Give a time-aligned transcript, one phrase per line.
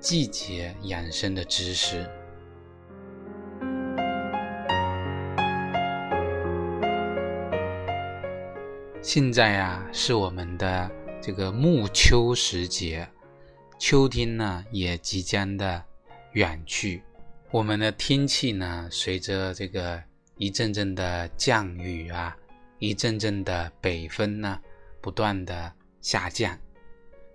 [0.00, 2.08] 季节养生的知识。
[9.02, 10.88] 现在啊，是我们的
[11.20, 13.08] 这个暮秋时节，
[13.78, 15.82] 秋天呢也即将的
[16.32, 17.02] 远去。
[17.50, 20.00] 我们的天气呢，随着这个
[20.36, 22.36] 一阵阵的降雨啊，
[22.78, 24.60] 一阵阵的北风呢，
[25.00, 26.56] 不断的下降。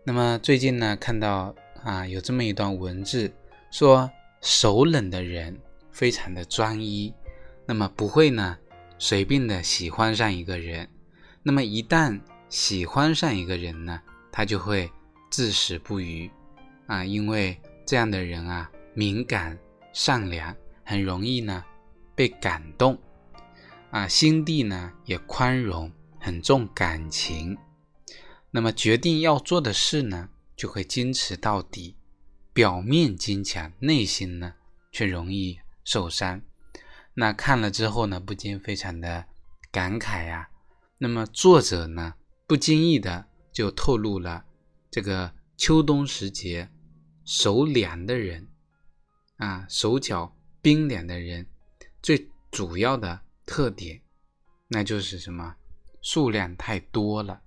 [0.05, 1.53] 那么最近呢，看到。
[1.83, 3.31] 啊，有这么一段文字
[3.69, 4.09] 说，
[4.41, 5.59] 手冷的人
[5.91, 7.13] 非常的专一，
[7.65, 8.57] 那么不会呢
[8.97, 10.87] 随便的喜欢上一个人，
[11.43, 14.89] 那么一旦喜欢上一个人呢，他就会
[15.29, 16.31] 至死不渝
[16.87, 19.57] 啊，因为这样的人啊敏感
[19.91, 21.63] 善良，很容易呢
[22.15, 22.97] 被感动
[23.91, 27.57] 啊，心地呢也宽容，很重感情，
[28.51, 30.29] 那么决定要做的事呢。
[30.55, 31.95] 就会坚持到底，
[32.53, 34.53] 表面坚强，内心呢
[34.91, 36.41] 却容易受伤。
[37.15, 39.25] 那看了之后呢，不禁非常的
[39.71, 40.49] 感慨呀。
[40.97, 42.15] 那么作者呢，
[42.47, 44.45] 不经意的就透露了
[44.89, 46.69] 这个秋冬时节
[47.25, 48.47] 手凉的人
[49.37, 51.45] 啊，手脚冰凉的人
[52.01, 54.01] 最主要的特点，
[54.67, 55.55] 那就是什么？
[56.01, 57.41] 数量太多了。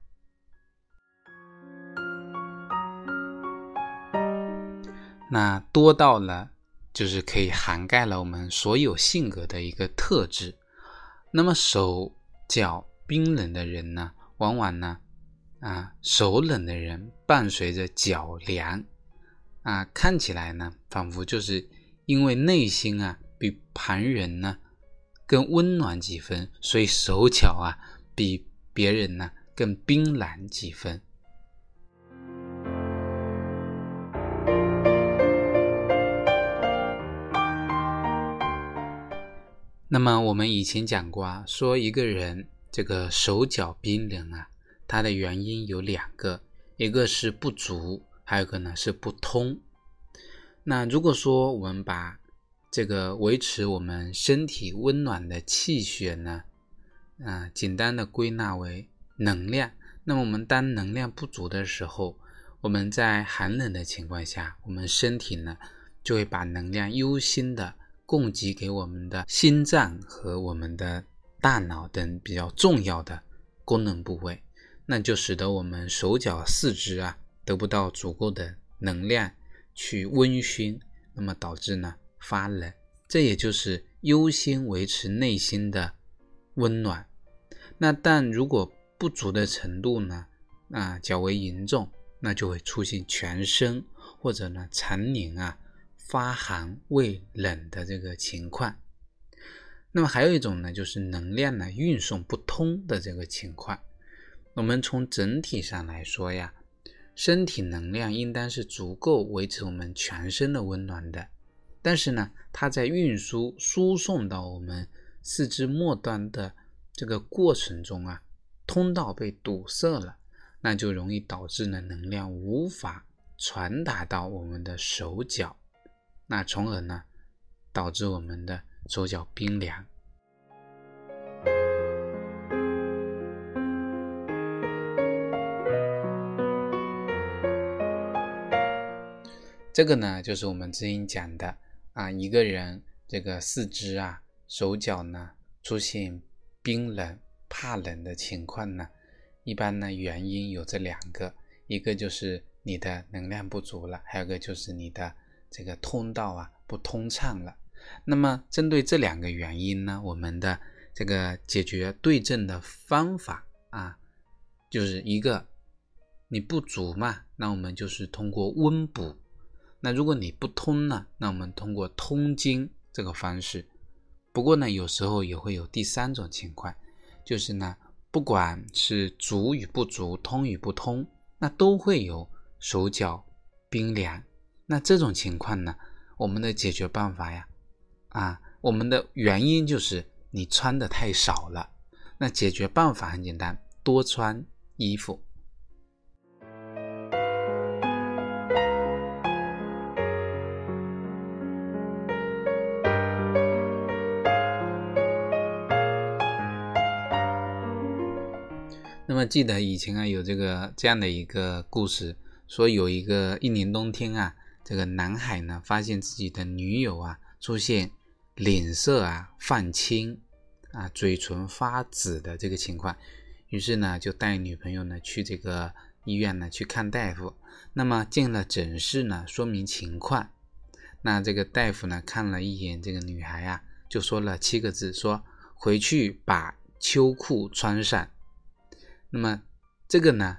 [5.31, 6.51] 那多到了，
[6.93, 10.57] 就是可以涵盖了我们所有性格的一个特质。
[11.33, 12.17] 那么手
[12.49, 14.99] 脚冰冷的人呢，往往呢，
[15.61, 18.85] 啊，手冷的人伴随着脚凉，
[19.63, 21.69] 啊，看起来呢，仿佛就是
[22.07, 24.59] 因为内心啊比旁人呢
[25.27, 27.77] 更温暖几分，所以手脚啊
[28.15, 31.03] 比别人呢更冰冷几分。
[39.89, 44.49] 那么我们以前讲过啊，说一个人这个手脚冰冷啊，
[44.89, 46.43] 它的原因有两个，
[46.77, 49.61] 一个是不足，还有一个呢是不通。
[50.65, 52.19] 那如果说我们把
[52.73, 56.43] 这个维持我们身体温暖的气血呢，
[57.25, 59.71] 啊，简单的归纳为能量。
[60.03, 62.19] 那么我们当能量不足的时候，
[62.61, 65.57] 我们在寒冷的情况下，我们身体呢
[66.03, 67.77] 就会把能量优先的。
[68.07, 71.05] 供给给我们的心脏和我们的
[71.41, 73.21] 大脑等比较重要的
[73.65, 74.43] 功能部位，
[74.87, 79.31] 那就使得我们手脚四肢啊得不到足够的能量
[79.75, 80.81] 去温煦，
[81.13, 82.73] 那么导致呢发冷。
[83.09, 85.95] 这也就是优先维持内心的
[86.55, 87.07] 温暖。
[87.79, 90.27] 那但如果不足的程度呢
[90.71, 91.91] 啊较为严重，
[92.21, 95.59] 那就会出现全身或者呢常年啊。
[96.09, 98.77] 发寒未冷的这个情况，
[99.91, 103.81] 那么还有一种呢，就是能量呢运送不通的这个情况。
[104.55, 106.55] 我们从整体上来说呀，
[107.17, 111.27] 身体能量应当是足够维持我们全身的温暖的，
[111.83, 114.87] 但是呢，它在运输输送到我们
[115.23, 116.55] 四肢末端的
[116.93, 118.23] 这个过程中啊，
[118.65, 120.17] 通道被堵塞了，
[120.61, 123.05] 那就容易导致呢能量无法
[123.37, 125.59] 传达到我们的手脚。
[126.29, 127.05] 那从而呢，
[127.73, 129.87] 导致我们的手脚冰凉。
[139.73, 141.57] 这个呢，就是我们之前讲的
[141.93, 145.31] 啊，一个人这个四肢啊、手脚呢
[145.63, 146.21] 出现
[146.61, 147.17] 冰冷、
[147.49, 148.89] 怕冷的情况呢，
[149.45, 151.33] 一般呢原因有这两个，
[151.69, 155.15] 一个就是你的能量不足了，还有一个就是你的。
[155.51, 157.57] 这个通道啊不通畅了，
[158.05, 160.59] 那么针对这两个原因呢，我们的
[160.95, 163.99] 这个解决对症的方法啊，
[164.71, 165.47] 就是一个
[166.29, 169.17] 你不足嘛，那我们就是通过温补；
[169.81, 173.67] 那如果你不通呢，那我们通过通经这个方式。
[174.33, 176.75] 不过呢，有时候也会有第三种情况，
[177.25, 177.77] 就是呢，
[178.11, 181.07] 不管是足与不足，通与不通，
[181.39, 182.29] 那都会有
[182.59, 183.25] 手脚
[183.71, 184.23] 冰凉。
[184.69, 185.77] 那这种情况呢，
[186.17, 187.47] 我们的解决办法呀，
[188.09, 191.71] 啊，我们的原因就是你穿的太少了。
[192.19, 195.23] 那解决办法很简单，多穿衣服。
[209.07, 212.17] 那么记得以前啊，有这个这样的一个故事，
[212.49, 214.35] 说有一个一年冬天啊，
[214.67, 217.93] 这个男孩呢发现自己的女友啊出现
[218.35, 220.21] 脸色啊泛青
[220.73, 222.97] 啊，嘴唇发紫的这个情况，
[223.51, 225.73] 于是呢就带女朋友呢去这个
[226.05, 227.33] 医院呢去看大夫。
[227.75, 230.33] 那么进了诊室呢，说明情况，
[231.03, 235.23] 那这个大夫呢看了一眼这个女孩啊，就说了七个字，说
[235.55, 238.11] 回去把秋裤穿上。
[239.11, 239.43] 那么，
[239.87, 240.39] 这个呢，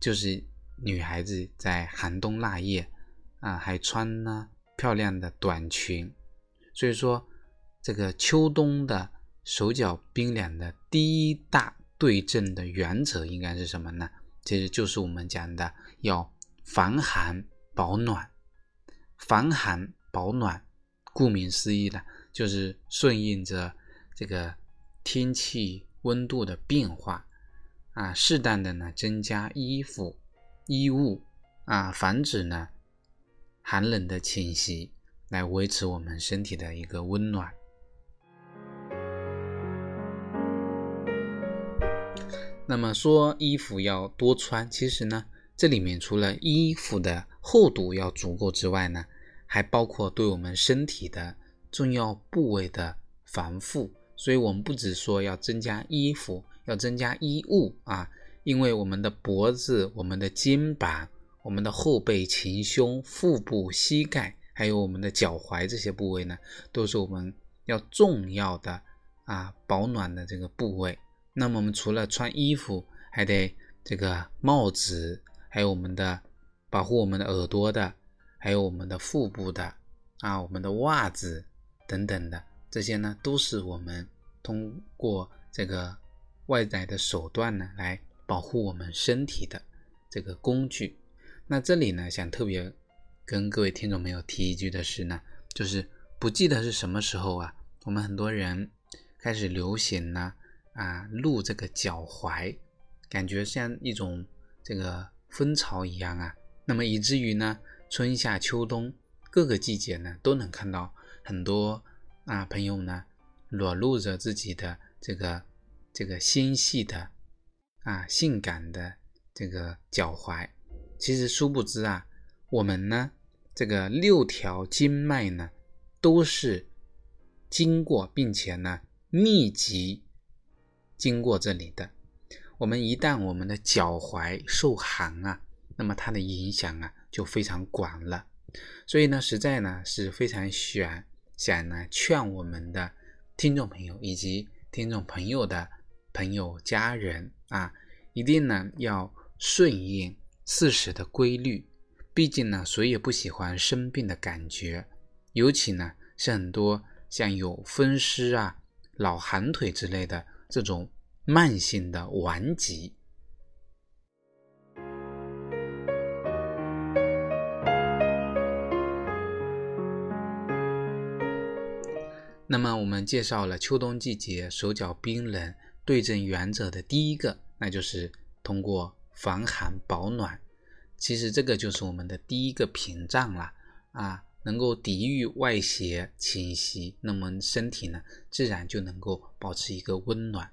[0.00, 0.42] 就是
[0.76, 2.88] 女孩子在寒冬腊月
[3.40, 6.14] 啊，还穿呢漂亮的短裙。
[6.72, 7.28] 所以说，
[7.82, 9.10] 这个秋冬的
[9.44, 14.08] 手脚冰凉的第一大对症的原则应该是什么呢？
[14.42, 16.32] 其实就是我们讲的要
[16.64, 17.44] 防寒
[17.74, 18.30] 保暖。
[19.18, 20.64] 防寒保暖，
[21.12, 22.02] 顾名思义的，
[22.32, 23.74] 就是顺应着
[24.16, 24.54] 这个
[25.04, 27.26] 天气温度的变化。
[27.92, 30.18] 啊，适当的呢增加衣服、
[30.66, 31.22] 衣物
[31.66, 32.68] 啊，防止呢
[33.62, 34.90] 寒冷的侵袭，
[35.28, 37.50] 来维持我们身体的一个温暖。
[42.66, 45.24] 那么说衣服要多穿，其实呢，
[45.56, 49.04] 这里面除了衣服的厚度要足够之外呢，
[49.46, 51.36] 还包括对我们身体的
[51.70, 53.92] 重要部位的防护。
[54.16, 56.44] 所以，我们不只说要增加衣服。
[56.66, 58.08] 要增加衣物啊，
[58.44, 61.08] 因为我们的脖子、我们的肩膀、
[61.42, 66.38] 我们的后背、前胸、腹部、膝盖，还有我们的脚踝这些部位呢，
[66.72, 67.34] 都是我们
[67.66, 68.80] 要重要的
[69.24, 70.98] 啊保暖的这个部位。
[71.32, 73.54] 那么我们除了穿衣服，还得
[73.84, 76.20] 这个帽子，还有我们的
[76.68, 77.92] 保护我们的耳朵的，
[78.38, 79.74] 还有我们的腹部的
[80.20, 81.44] 啊，我们的袜子
[81.86, 84.06] 等等的这些呢，都是我们
[84.42, 85.96] 通过这个。
[86.46, 89.62] 外在的手段呢，来保护我们身体的
[90.10, 90.98] 这个工具。
[91.52, 92.72] 那这里呢，想特别
[93.24, 95.20] 跟各位听众朋友提一句的是呢，
[95.52, 97.52] 就是不记得是什么时候啊，
[97.82, 98.70] 我们很多人
[99.18, 100.32] 开始流行呢
[100.74, 102.56] 啊露这个脚踝，
[103.08, 104.24] 感觉像一种
[104.62, 106.32] 这个风潮一样啊。
[106.66, 107.58] 那么以至于呢，
[107.90, 108.94] 春夏秋冬
[109.28, 110.94] 各个季节呢，都能看到
[111.24, 111.82] 很多
[112.26, 113.02] 啊朋友呢
[113.48, 115.42] 裸露着自己的这个。
[115.92, 117.10] 这个纤细的
[117.82, 118.94] 啊，性感的
[119.34, 120.48] 这个脚踝，
[121.00, 122.06] 其实殊不知啊，
[122.50, 123.10] 我们呢，
[123.54, 125.50] 这个六条经脉呢，
[126.00, 126.68] 都是
[127.48, 130.04] 经过并且呢，密集
[130.96, 131.90] 经过这里的。
[132.58, 135.40] 我们一旦我们的脚踝受寒啊，
[135.76, 138.26] 那么它的影响啊，就非常广了。
[138.86, 141.02] 所以呢，实在呢是非常想
[141.36, 142.92] 想呢，劝我们的
[143.36, 145.68] 听众朋友以及听众朋友的。
[146.12, 147.72] 朋友、家人啊，
[148.14, 151.66] 一定呢要顺应四时的规律。
[152.12, 154.86] 毕竟呢，谁也不喜欢生病的感觉，
[155.32, 158.56] 尤其呢是很多像有风湿啊、
[158.96, 160.88] 老寒腿之类的这种
[161.24, 162.94] 慢性的顽疾。
[172.46, 175.54] 那么我们介绍了秋冬季节手脚冰冷。
[175.82, 178.12] 对症原则的第一个，那就是
[178.44, 180.40] 通过防寒保暖。
[180.96, 183.52] 其实这个就是我们的第一个屏障了
[183.92, 190.50] 啊，能够抵御外邪侵袭，那么身体呢自然就能够保持一个温暖。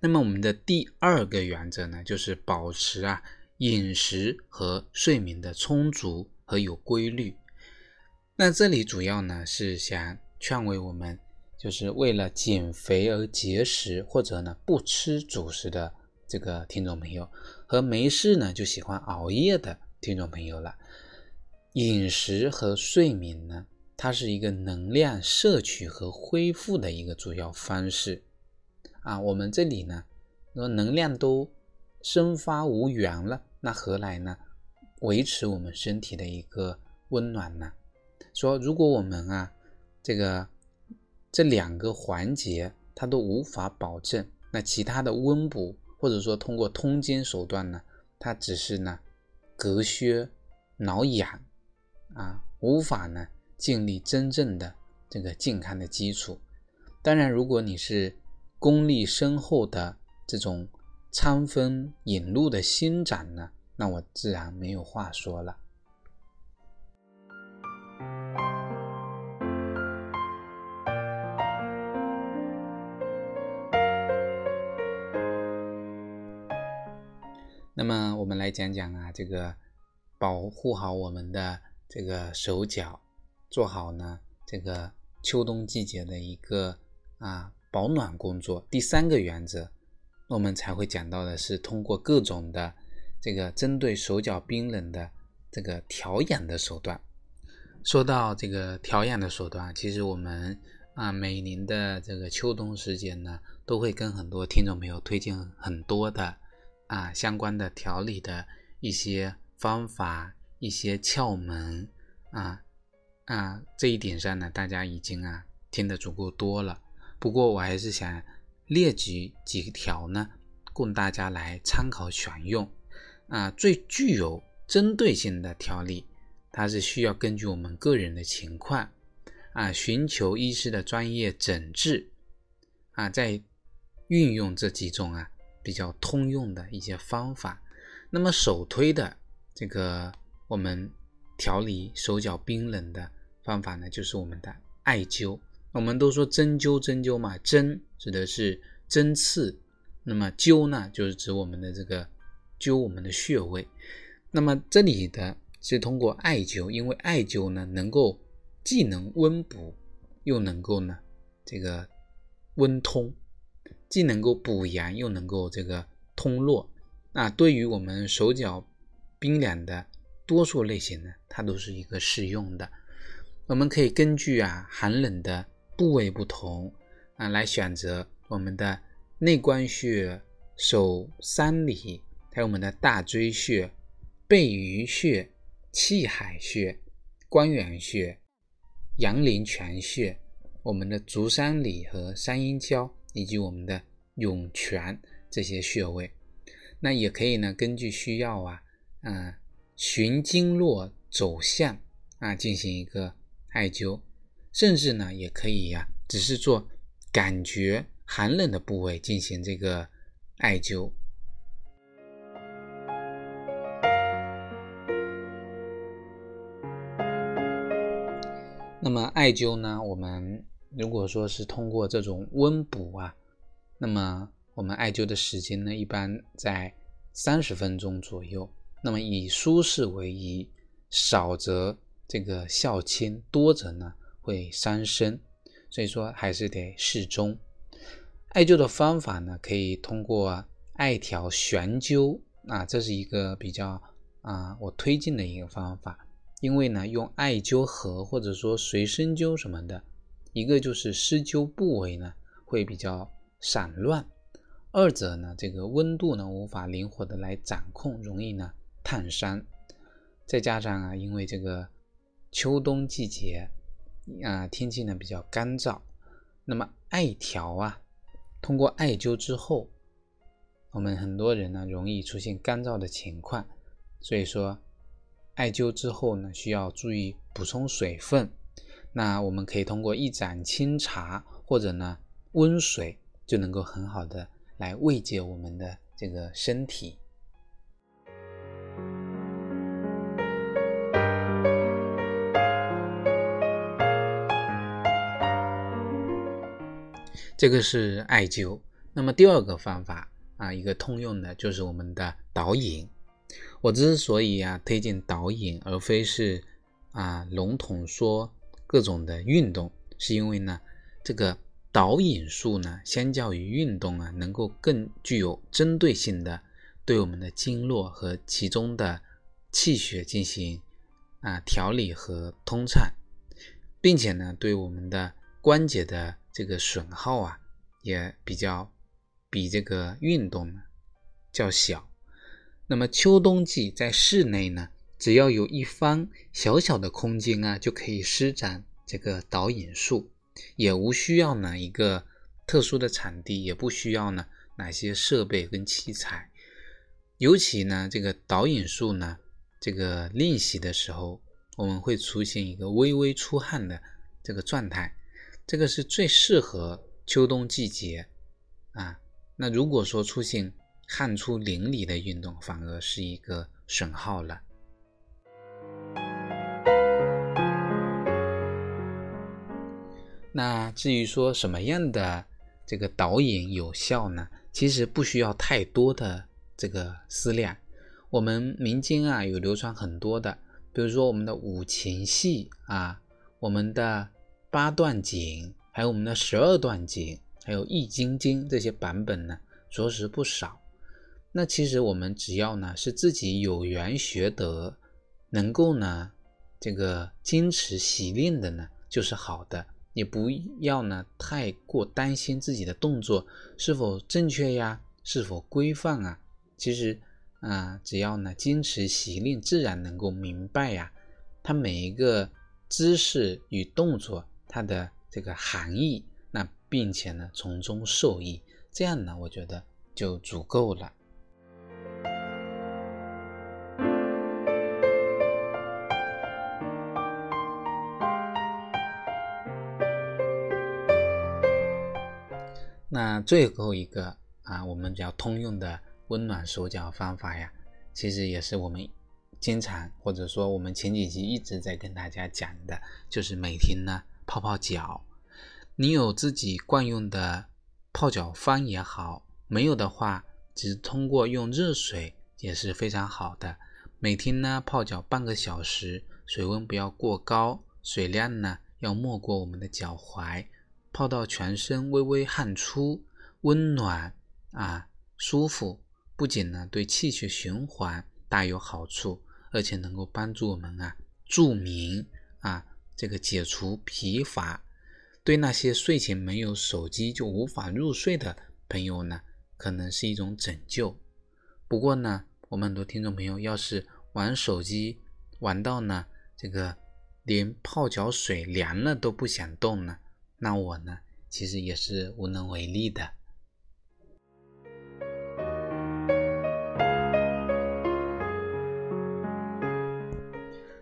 [0.00, 3.22] 那么我们的第二个原则呢，就是保持啊
[3.58, 7.36] 饮食和睡眠的充足和有规律。
[8.36, 11.18] 那这里主要呢是想劝慰我们。
[11.62, 15.92] 就是为了减肥而节食，或者呢不吃主食的
[16.30, 17.28] 这个听众朋友，
[17.66, 20.76] 和没事呢就喜欢熬夜的听众朋友了。
[21.72, 28.22] 饮食和睡眠呢，它是一个能量摄取和恢复的一个主要方式
[29.00, 29.18] 啊。
[29.18, 30.04] 我们这里呢，
[30.54, 31.50] 说能量都
[32.00, 34.36] 生发无源了，那何来呢
[35.00, 37.72] 维持我们身体的一个温暖呢？
[38.32, 39.52] 说如果我们啊
[40.00, 40.46] 这个。
[41.32, 47.82] 这两个环节它都无法保证，那其他的温补或者说通过通奸手段呢，
[48.18, 48.98] 他只是呢
[49.54, 50.30] 隔靴
[50.78, 51.44] 挠痒
[52.14, 53.28] 啊，无法呢
[53.58, 54.74] 建立真正的
[55.10, 56.40] 这个健康的基础。
[57.02, 58.16] 当然，如果你是
[58.58, 59.94] 功力深厚的
[60.26, 60.66] 这种
[61.12, 65.58] 餐风引路的心长呢，那我自然没有话说了。
[78.30, 79.52] 我们来讲讲啊，这个
[80.16, 83.00] 保护好我们的这个手脚，
[83.50, 84.88] 做好呢这个
[85.24, 86.78] 秋冬季节的一个
[87.18, 88.64] 啊保暖工作。
[88.70, 89.68] 第三个原则，
[90.28, 92.72] 我们才会讲到的是通过各种的
[93.20, 95.10] 这个针对手脚冰冷的
[95.50, 97.00] 这个调养的手段。
[97.82, 100.56] 说到这个调养的手段，其实我们
[100.94, 106.36] 啊每年的这个秋冬时节呢，都会跟很多听众朋友推荐很多的。
[106.90, 108.48] 啊，相关的调理的
[108.80, 111.88] 一些方法、一些窍门
[112.32, 112.62] 啊
[113.26, 116.82] 啊，这一点上呢，大家已经啊听得足够多了。
[117.20, 118.20] 不过我还是想
[118.66, 120.30] 列举几条呢，
[120.72, 122.68] 供大家来参考选用。
[123.28, 126.04] 啊，最具有针对性的调理，
[126.50, 128.90] 它是需要根据我们个人的情况
[129.52, 132.10] 啊，寻求医师的专业诊治
[132.94, 133.40] 啊，在
[134.08, 135.30] 运用这几种啊。
[135.62, 137.62] 比较通用的一些方法，
[138.10, 139.16] 那么首推的
[139.54, 140.12] 这个
[140.48, 140.90] 我们
[141.36, 143.10] 调理手脚冰冷的
[143.42, 145.38] 方法呢，就是我们的艾灸。
[145.72, 149.56] 我们都说针灸，针灸嘛，针指的是针刺，
[150.02, 152.08] 那么灸呢，就是指我们的这个
[152.58, 153.68] 灸我们的穴位。
[154.32, 158.18] 那么这里的是通过艾灸，因为艾灸呢，能够
[158.64, 159.74] 既能温补，
[160.24, 160.98] 又能够呢
[161.44, 161.88] 这个
[162.56, 163.12] 温通。
[163.90, 165.84] 既能够补阳，又能够这个
[166.16, 166.70] 通络，
[167.12, 168.64] 那对于我们手脚
[169.18, 169.84] 冰凉的
[170.24, 172.70] 多数类型呢，它都是一个适用的。
[173.46, 175.44] 我们可以根据啊寒冷的
[175.76, 176.72] 部位不同
[177.16, 178.80] 啊，来选择我们的
[179.18, 180.22] 内关穴、
[180.56, 182.00] 手三里，
[182.32, 183.68] 还有我们的大椎穴、
[184.28, 185.28] 背俞穴、
[185.72, 186.78] 气海穴、
[187.28, 188.16] 关元穴、
[188.98, 190.16] 阳陵泉穴，
[190.62, 192.88] 我们的足三里和三阴交。
[193.12, 193.82] 以及我们的
[194.14, 195.00] 涌泉
[195.30, 196.12] 这些穴位，
[196.80, 198.62] 那也可以呢，根据需要啊，
[199.02, 199.34] 嗯，
[199.76, 201.80] 循经络走向
[202.18, 203.14] 啊进行一个
[203.48, 204.00] 艾灸，
[204.52, 206.68] 甚至呢也可以呀，只是做
[207.12, 209.88] 感觉寒冷的部位进行这个
[210.36, 210.92] 艾灸。
[218.82, 220.44] 那么艾灸呢，我们。
[220.76, 223.12] 如果说是通过这种温补啊，
[223.78, 226.72] 那么我们艾灸的时间呢，一般在
[227.12, 228.48] 三十分钟左右。
[228.82, 230.48] 那么以舒适为宜，
[230.88, 235.20] 少则这个效轻，多则呢会伤身，
[235.68, 237.36] 所以说还是得适中。
[238.28, 243.82] 艾灸的方法呢，可以通过艾条悬灸啊，这是一个比较
[244.22, 245.98] 啊我推荐的一个方法，
[246.40, 249.82] 因为呢用艾灸盒或者说随身灸什么的。
[250.32, 253.10] 一个就是施灸部位呢会比较
[253.40, 254.06] 散乱，
[254.70, 258.52] 二者呢这个温度呢无法灵活的来掌控，容易呢
[258.84, 259.44] 烫伤。
[260.26, 261.68] 再加上啊，因为这个
[262.30, 263.48] 秋冬季节
[264.22, 265.80] 啊天气呢比较干燥，
[266.44, 267.80] 那么艾条啊
[268.40, 269.68] 通过艾灸之后，
[270.70, 273.44] 我们很多人呢容易出现干燥的情况，
[274.00, 274.56] 所以说
[275.34, 278.30] 艾灸之后呢需要注意补充水分。
[278.92, 281.96] 那我们可以通过一盏清茶或者呢
[282.32, 286.98] 温水，就能够很好的来慰藉我们的这个身体。
[297.36, 298.60] 这个是艾灸。
[298.92, 302.88] 那么第二个方法啊，一个通用的就是我们的导引。
[303.60, 306.42] 我之所以啊推荐导引，而非是
[306.90, 308.32] 啊笼统说。
[308.70, 310.60] 各种的运动，是因为呢，
[311.02, 311.36] 这个
[311.72, 316.40] 导引术呢，相较于运动啊，能够更具有针对性的
[316.84, 319.02] 对我们的经络和其中的
[319.50, 320.62] 气血进行
[321.18, 322.92] 啊调理和通畅，
[323.80, 327.40] 并且呢，对我们的关节的这个损耗啊，
[327.82, 328.70] 也比较
[329.28, 330.62] 比这个运动呢
[331.32, 331.90] 较小。
[332.68, 334.68] 那么秋冬季在室内呢？
[335.00, 340.10] 只要有一方小小的空间啊，就可以施展这个导引术，
[340.56, 342.04] 也无需要呢一个
[342.46, 344.26] 特殊的场地，也不需要呢
[344.56, 346.30] 哪些设备跟器材。
[347.16, 349.16] 尤其呢，这个导引术呢，
[349.58, 351.22] 这个练习的时候，
[351.56, 353.82] 我们会出现一个微微出汗的
[354.22, 354.94] 这个状态，
[355.46, 358.06] 这个是最适合秋冬季节
[358.72, 359.00] 啊。
[359.36, 360.52] 那如果说出现
[360.86, 364.42] 汗出淋漓的运动，反而是一个损耗了。
[370.32, 372.24] 那至于说什么样的
[372.66, 374.28] 这个导引有效呢？
[374.52, 376.24] 其实不需要太多的
[376.56, 377.56] 这个思量。
[378.10, 380.36] 我们民间啊有流传很多的，
[380.72, 383.00] 比如说我们的五禽戏啊，
[383.38, 384.08] 我们的
[384.50, 389.38] 八段锦，还有我们的十二段锦，还有易筋经这些版本呢，
[389.70, 390.60] 着实不少。
[391.32, 394.76] 那其实我们只要呢是自己有缘学得，
[395.30, 396.10] 能够呢
[396.58, 399.64] 这个坚持习练的呢，就是好的。
[399.92, 400.28] 也不
[400.60, 406.20] 要呢太过担心自己的动作是否正确呀，是否规范啊。
[406.56, 407.00] 其实
[407.40, 410.92] 啊，只要呢坚持习练，自然能够明白呀，
[411.42, 412.30] 它每一个
[412.68, 420.92] 姿势与动作它的这个含义，那并且呢从中受益，这样呢我觉得就足够了。
[433.24, 437.52] 最后一个啊，我们比较通用的温暖手脚方法呀，
[437.92, 438.88] 其实也是我们
[439.38, 445.04] 经常或者说我们前几集一直在跟大家讲的，就是每天呢泡泡脚。
[445.76, 447.46] 你有自己惯用的
[447.92, 450.24] 泡脚方也好，没有的话，
[450.54, 453.56] 只通过用热水也是非常好的。
[453.98, 460.46] 每天呢泡脚半个小时，水温不要过高，水量呢要没过我们的脚踝。
[460.92, 463.02] 泡到全身微微汗出，
[463.42, 464.14] 温暖
[464.50, 465.80] 啊，舒服，
[466.14, 472.06] 不仅呢对气血循环大有好处，而且能够帮助我们啊助眠
[472.40, 474.62] 啊，这个解除疲乏。
[475.22, 478.36] 对那些睡前没有手机就无法入睡的
[478.68, 479.20] 朋友呢，
[479.56, 480.98] 可能是一种拯救。
[481.68, 485.00] 不过呢，我们很多听众朋友要是玩手机
[485.38, 486.76] 玩到呢这个
[487.22, 489.98] 连泡脚水凉了都不想动呢。
[490.38, 490.98] 那我呢，
[491.28, 493.12] 其实也是无能为力的。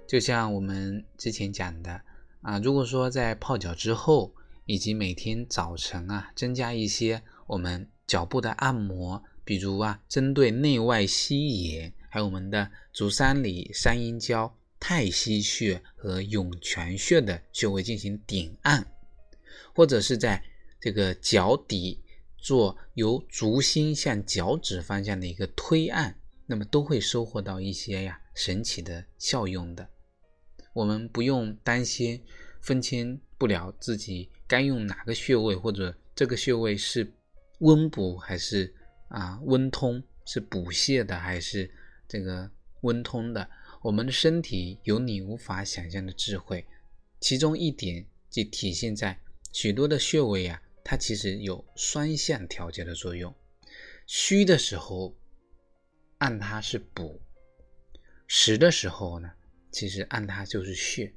[0.09, 2.01] 就像我们之前讲的
[2.41, 18.87] 啊，如果说在泡脚之后，以及每天早晨啊，增加一些我们脚部的按摩，比如啊，针对内外膝眼，还有我们的足三里、三阴交、太溪穴和涌泉穴的穴位进行点按。
[19.75, 20.43] 或者是在
[20.81, 22.03] 这个脚底
[22.39, 29.87] 做由足心向脚趾方向的一个推按，那么都会收获到一些呀神奇的效用的。
[30.79, 32.23] 我们不用担心
[32.61, 37.13] 分清不了自己该用哪个穴位，或者这个穴位是
[37.59, 38.73] 温补还是
[39.09, 41.69] 啊温通，是补泻的还是
[42.07, 42.49] 这个
[42.83, 43.51] 温通的。
[43.83, 46.65] 我们的身体有你无法想象的智慧，
[47.19, 49.19] 其中一点就体现在。
[49.53, 53.35] 许多的穴位啊，它其实有双向调节的作用。
[54.07, 55.17] 虚的时候
[56.19, 57.21] 按它是补，
[58.29, 59.33] 实的时候呢，
[59.71, 61.13] 其实按它就是泻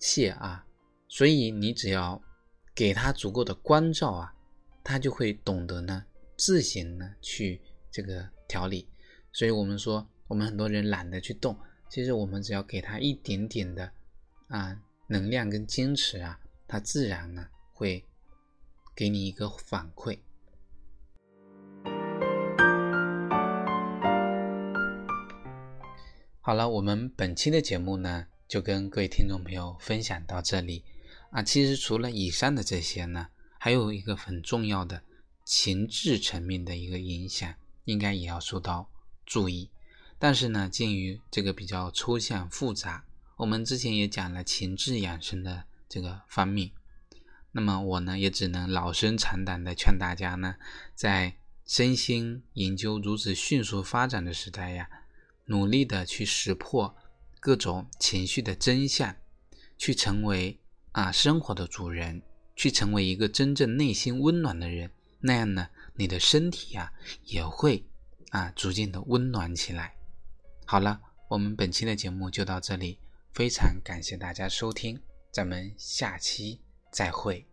[0.00, 0.66] 泻啊。
[1.08, 2.22] 所以你只要
[2.74, 4.34] 给它足够的关照啊，
[4.82, 6.06] 它就会懂得呢
[6.36, 8.88] 自行呢去这个调理。
[9.32, 11.58] 所以我们说，我们很多人懒得去动，
[11.90, 13.92] 其实我们只要给它一点点的
[14.48, 16.38] 啊能量跟坚持啊。
[16.66, 18.02] 它自然呢会
[18.96, 20.18] 给你一个反馈。
[26.44, 30.84] 好了，我们本期的节目呢就跟各位听众朋友分享到这里
[31.30, 31.40] 啊。
[31.40, 33.28] 其实除了以上的这些呢，
[33.60, 35.04] 还有一个很重要的
[35.44, 38.90] 情志层面的一个影响，应该也要受到
[39.24, 39.70] 注意。
[40.18, 43.04] 但是呢，鉴于这个比较抽象复杂，
[43.36, 45.66] 我们之前也讲了情志养生的。
[45.88, 46.72] 这个方面，
[47.52, 50.56] 那么我呢也只能老生常谈的劝大家呢，
[50.94, 54.88] 在身心研究如此迅速发展的时代呀，
[55.52, 56.96] 努力的去识破
[57.38, 59.14] 各种情绪的真相，
[59.76, 60.58] 去成为
[60.92, 62.22] 啊生活的主人，
[62.56, 66.90] 去成为一个真正内心温暖的人，那样呢，你的身体呀
[67.24, 67.84] 也会
[68.30, 69.94] 啊逐渐的温暖起来。
[70.64, 72.98] 好了，我们本期的节目就到这里，
[73.34, 74.98] 非常感谢大家收听。
[75.30, 77.51] 咱们下期再会。